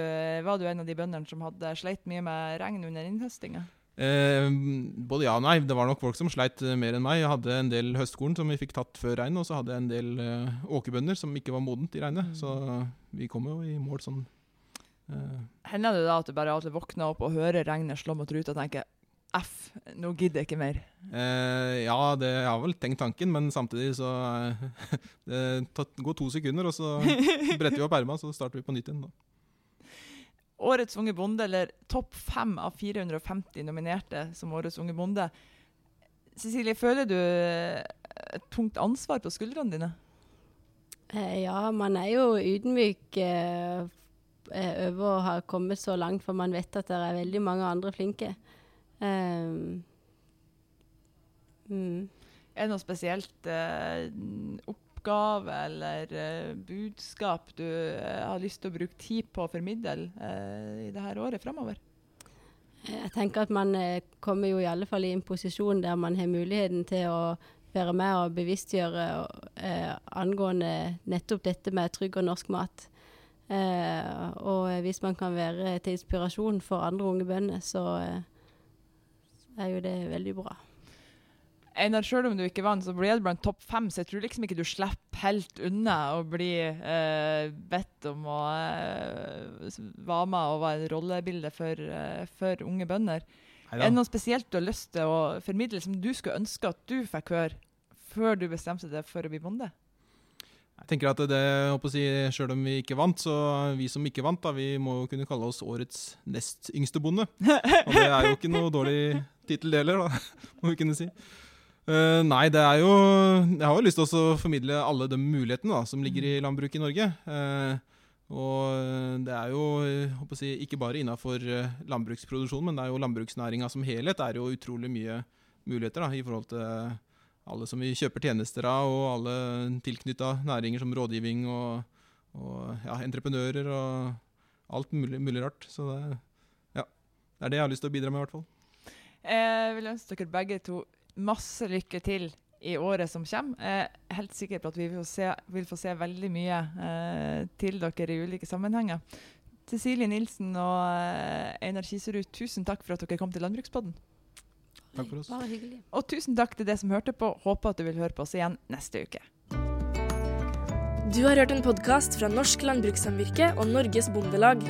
Var 0.45 0.59
du 0.61 0.66
en 0.69 0.81
av 0.81 0.87
de 0.87 0.95
bøndene 0.95 1.27
som 1.29 1.40
hadde 1.40 1.73
sleit 1.77 2.03
mye 2.07 2.23
med 2.23 2.61
regn 2.61 2.85
under 2.85 3.05
innhøstinga? 3.09 3.62
Eh, 3.97 4.51
både 5.09 5.25
ja 5.25 5.37
og 5.38 5.42
nei. 5.47 5.55
Det 5.64 5.73
var 5.75 5.87
nok 5.88 6.03
folk 6.03 6.16
som 6.19 6.29
sleit 6.29 6.61
eh, 6.61 6.77
mer 6.77 6.92
enn 6.99 7.03
meg. 7.03 7.23
Jeg 7.23 7.31
hadde 7.33 7.55
en 7.62 7.71
del 7.73 7.95
høstkorn 7.97 8.37
som 8.37 8.49
vi 8.53 8.59
fikk 8.61 8.75
tatt 8.77 8.99
før 9.01 9.16
regn, 9.23 9.38
og 9.40 9.47
så 9.49 9.57
hadde 9.62 9.73
jeg 9.73 9.85
en 9.87 9.88
del 9.88 10.11
eh, 10.21 10.51
åkerbønder 10.69 11.16
som 11.16 11.33
ikke 11.38 11.55
var 11.57 11.64
modent 11.64 11.97
i 11.97 12.03
regnet. 12.05 12.29
Mm. 12.29 12.35
Så 12.37 12.53
vi 13.16 13.27
kom 13.33 13.49
jo 13.49 13.62
i 13.64 13.79
mål 13.81 14.05
sånn. 14.05 14.21
eh, 15.09 15.38
Hender 15.73 15.97
det 15.97 16.05
da 16.05 16.19
at 16.21 16.29
du 16.29 16.35
bare 16.37 16.53
alltid 16.53 16.77
våkner 16.77 17.09
opp 17.14 17.23
og 17.25 17.33
hører 17.33 17.64
regnet 17.64 17.97
slå 18.03 18.14
mot 18.19 18.29
ruta 18.37 18.53
og 18.53 18.61
tenker 18.61 18.85
F, 19.35 19.55
nå 19.99 20.12
gidder 20.17 20.41
jeg 20.41 20.49
ikke 20.49 20.59
mer. 20.61 20.79
Eh, 21.11 21.83
ja, 21.85 21.99
det 22.17 22.31
jeg 22.31 22.47
har 22.47 22.61
vel 22.62 22.77
tenkt 22.81 23.01
tanken, 23.03 23.33
men 23.35 23.51
samtidig 23.53 23.97
så 23.99 24.09
Det 25.27 26.05
går 26.07 26.17
to 26.17 26.31
sekunder, 26.33 26.71
og 26.71 26.77
så 26.77 26.97
bretter 27.61 27.81
vi 27.81 27.87
opp 27.87 27.97
erma, 27.99 28.17
så 28.21 28.33
starter 28.33 28.61
vi 28.61 28.67
på 28.67 28.77
nytt 28.77 28.89
igjen. 28.89 29.05
da. 29.05 29.91
Årets 30.57 30.97
unge 30.97 31.12
bonde, 31.12 31.45
eller 31.45 31.75
topp 31.91 32.15
fem 32.17 32.57
av 32.62 32.79
450 32.81 33.67
nominerte 33.67 34.31
som 34.35 34.55
Årets 34.57 34.79
unge 34.81 34.97
bonde. 34.97 35.29
Cecilie, 36.37 36.77
føler 36.77 37.09
du 37.09 37.17
eh, 37.17 37.83
et 38.37 38.51
tungt 38.53 38.81
ansvar 38.81 39.21
på 39.25 39.33
skuldrene 39.33 39.73
dine? 39.73 39.93
Eh, 41.15 41.43
ja, 41.45 41.71
man 41.71 41.97
er 42.01 42.09
jo 42.11 42.25
ydmyk 42.41 43.19
eh, 43.23 43.85
eh, 44.51 44.73
over 44.89 45.11
å 45.11 45.25
ha 45.27 45.35
kommet 45.47 45.81
så 45.81 45.95
langt, 45.99 46.25
for 46.25 46.37
man 46.37 46.55
vet 46.57 46.81
at 46.81 46.89
det 46.91 46.99
er 46.99 47.21
veldig 47.21 47.43
mange 47.45 47.69
andre 47.69 47.93
flinke. 47.95 48.33
Ehm, 49.04 49.82
mm. 51.68 52.09
Er 52.56 52.64
det 52.64 52.72
noe 52.72 52.80
spesielt 52.80 53.48
eh, 53.52 54.06
oppgave 54.70 55.56
eller 55.66 56.12
eh, 56.16 56.54
budskap 56.56 57.52
du 57.59 57.66
eh, 57.66 58.22
har 58.24 58.40
lyst 58.40 58.62
til 58.62 58.72
å 58.72 58.76
bruke 58.78 58.96
tid 59.00 59.28
på 59.28 59.44
å 59.44 59.50
formidle 59.52 60.09
eh, 60.16 60.87
i 60.87 60.94
det 60.94 61.04
her 61.04 61.20
året 61.20 61.44
framover? 61.44 61.76
Jeg 62.87 63.11
tenker 63.12 63.44
at 63.44 63.52
man 63.52 63.74
eh, 63.76 64.00
kommer 64.24 64.54
jo 64.54 64.62
i 64.62 64.70
alle 64.70 64.88
fall 64.88 65.04
i 65.04 65.12
en 65.12 65.24
posisjon 65.26 65.82
der 65.85 65.98
man 66.00 66.16
har 66.16 66.30
muligheten 66.32 66.87
til 66.88 67.11
å 67.12 67.20
være 67.76 67.92
med 67.92 68.22
og 68.22 68.37
bevisstgjøre 68.38 69.06
eh, 69.61 69.92
angående 70.16 70.72
nettopp 71.04 71.44
dette 71.44 71.74
med 71.76 71.92
trygg 71.92 72.16
og 72.16 72.30
norsk 72.30 72.48
mat. 72.54 72.87
Og 73.46 74.80
hvis 74.82 74.98
man 75.04 75.14
kan 75.14 75.37
være 75.37 75.76
til 75.85 75.94
inspirasjon 75.94 76.56
for 76.64 76.82
andre 76.82 77.04
unge 77.06 77.26
bønder, 77.28 77.61
så 77.62 77.85
er 79.59 79.75
jo 79.75 79.83
det 79.85 79.97
veldig 80.12 80.35
bra. 80.38 80.57
Einar, 81.77 82.05
selv 82.09 82.31
om 82.31 82.37
du 82.38 82.45
ikke 82.47 82.64
vant, 82.64 82.85
så 82.85 82.95
ble 82.97 83.11
det 83.11 83.25
blant 83.25 83.42
topp 83.45 83.61
fem, 83.64 83.90
så 83.92 84.01
jeg 84.01 84.09
tror 84.11 84.23
liksom 84.25 84.47
ikke 84.47 84.57
du 84.57 84.64
slipper 84.64 85.21
helt 85.21 85.61
unna 85.64 85.97
å 86.16 86.23
bli 86.29 86.53
eh, 86.64 87.51
bedt 87.53 88.09
om 88.09 88.25
å 88.33 88.38
eh, 88.53 89.77
være 90.07 90.31
med 90.33 90.55
og 90.55 90.62
være 90.64 90.87
en 90.87 90.90
rollebilde 90.95 91.53
for, 91.53 91.83
eh, 92.01 92.25
for 92.38 92.64
unge 92.64 92.88
bønder. 92.88 93.27
Er 93.75 93.83
det 93.83 93.92
noe 93.92 94.09
spesielt 94.09 94.49
du 94.49 94.61
har 94.61 94.64
lyst 94.64 94.95
til 94.95 95.11
å 95.11 95.19
formidle 95.45 95.83
som 95.83 95.97
du 96.01 96.12
skulle 96.14 96.38
ønske 96.40 96.71
at 96.71 96.81
du 96.88 97.01
fikk 97.09 97.35
høre 97.35 97.59
før 98.12 98.38
du 98.40 98.47
bestemte 98.49 98.88
deg 98.88 99.05
for 99.09 99.27
å 99.27 99.33
bli 99.33 99.42
bonde? 99.42 99.69
Jeg 100.77 100.91
tenker 100.91 101.09
at 101.09 101.23
det, 101.31 101.41
håper 101.73 101.89
å 101.89 101.93
si, 101.93 102.03
Selv 102.37 102.53
om 102.55 102.61
vi 102.67 102.81
ikke 102.83 102.99
vant, 102.99 103.19
så 103.19 103.33
vi 103.79 103.89
som 103.91 104.05
ikke 104.07 104.25
vant, 104.25 104.41
da, 104.43 104.53
vi 104.55 104.75
må 104.83 105.01
jo 105.01 105.09
kunne 105.11 105.27
kalle 105.29 105.49
oss 105.49 105.62
årets 105.65 106.12
nest 106.29 106.71
yngste 106.77 107.01
bonde. 107.03 107.25
Og 107.27 107.97
det 107.97 108.05
er 108.05 108.29
jo 108.29 108.37
ikke 108.37 108.53
noe 108.53 108.71
dårlig 108.75 109.01
tittel 109.49 109.79
heller, 109.81 110.05
må 110.61 110.73
vi 110.73 110.79
kunne 110.79 110.97
si. 110.99 111.09
Uh, 111.87 112.21
nei, 112.27 112.49
det 112.51 112.59
er 112.59 112.81
jo 112.81 112.91
Jeg 112.91 113.62
har 113.62 113.77
jo 113.77 113.83
lyst 113.87 114.01
til 114.01 114.19
å 114.19 114.39
formidle 114.41 114.79
alle 114.83 115.07
de 115.07 115.19
mulighetene 115.21 115.71
da, 115.71 115.85
som 115.87 116.03
ligger 116.03 116.27
i 116.27 116.39
landbruket 116.45 116.81
i 116.81 116.83
Norge. 116.83 117.09
Uh, 117.25 117.79
og 118.37 119.23
det 119.23 119.35
er 119.39 119.53
jo 119.55 119.65
håper 120.19 120.35
å 120.35 120.39
si, 120.39 120.53
ikke 120.65 120.81
bare 120.83 120.99
innafor 120.99 121.43
landbruksproduksjon, 121.87 122.65
men 122.67 122.79
det 122.79 122.85
er 122.85 122.91
jo 122.91 123.03
landbruksnæringa 123.05 123.71
som 123.71 123.87
helhet. 123.87 124.19
Det 124.19 124.27
er 124.27 124.41
jo 124.41 124.51
utrolig 124.51 124.91
mye 124.91 125.21
muligheter 125.67 126.03
da, 126.03 126.11
i 126.11 126.25
forhold 126.27 126.49
til 126.51 126.97
alle 127.46 127.66
som 127.70 127.82
vi 127.82 127.94
kjøper 127.94 128.28
tjenester 128.28 128.66
av, 128.68 128.90
og 128.90 129.04
alle 129.14 129.35
tilknytta 129.87 130.40
næringer 130.46 130.82
som 130.82 130.94
rådgivning 130.96 131.44
og, 131.50 131.85
og 132.35 132.87
ja, 132.87 132.98
entreprenører 133.06 133.70
og 133.70 134.74
alt 134.76 134.96
mulig, 134.96 135.20
mulig 135.22 135.44
rart. 135.44 135.68
Så 135.70 135.87
det, 135.92 136.18
ja, 136.80 136.87
det 137.38 137.46
er 137.46 137.54
det 137.54 137.61
jeg 137.61 137.66
har 137.66 137.72
lyst 137.74 137.87
til 137.87 137.92
å 137.92 137.96
bidra 137.96 138.11
med, 138.11 138.18
i 138.18 138.24
hvert 138.24 138.35
fall. 138.35 138.46
Jeg 139.26 139.78
vil 139.78 139.92
ønske 139.92 140.18
dere 140.18 140.35
begge 140.35 140.59
to 140.66 140.82
masse 141.16 141.70
lykke 141.70 142.02
til 142.04 142.28
i 142.66 142.74
året 142.80 143.11
som 143.11 143.24
kommer. 143.28 143.62
Jeg 143.62 143.87
er 143.87 144.18
helt 144.18 144.35
sikker 144.35 144.62
på 144.62 144.72
at 144.72 144.78
vi 144.80 144.88
vil 144.88 145.00
få 145.00 145.06
se, 145.09 145.30
vil 145.54 145.68
få 145.68 145.78
se 145.78 145.94
veldig 145.98 146.30
mye 146.32 146.61
eh, 146.88 147.40
til 147.61 147.78
dere 147.82 148.14
i 148.14 148.22
ulike 148.26 148.48
sammenhenger. 148.48 149.02
Cecilie 149.66 150.06
Nilsen 150.11 150.54
og 150.54 150.82
eh, 150.94 151.54
Einar 151.66 151.87
Kiserud, 151.87 152.26
tusen 152.35 152.66
takk 152.66 152.85
for 152.87 152.94
at 152.94 153.06
dere 153.06 153.18
kom 153.20 153.32
til 153.35 153.42
Landbrukspodden. 153.46 153.94
Takk 154.96 155.09
for 155.12 155.20
oss. 155.20 155.30
Bare 155.30 155.48
hyggelig. 155.50 155.80
Og 155.92 156.06
tusen 156.09 156.37
takk 156.38 156.56
til 156.56 156.68
deg 156.68 156.80
som 156.80 156.92
hørte 156.94 157.14
på. 157.16 157.35
Håper 157.44 157.74
at 157.74 157.80
du 157.80 157.87
vil 157.88 158.00
høre 158.00 158.16
på 158.16 158.24
oss 158.24 158.35
igjen 158.37 158.59
neste 158.72 159.04
uke. 159.04 159.22
Du 161.14 161.22
har 161.22 161.38
hørt 161.38 161.54
en 161.54 161.62
podkast 161.64 162.18
fra 162.18 162.28
Norsk 162.32 162.64
Landbrukssamvirke 162.66 163.52
og 163.56 163.70
Norges 163.70 164.11
Bondelag. 164.12 164.64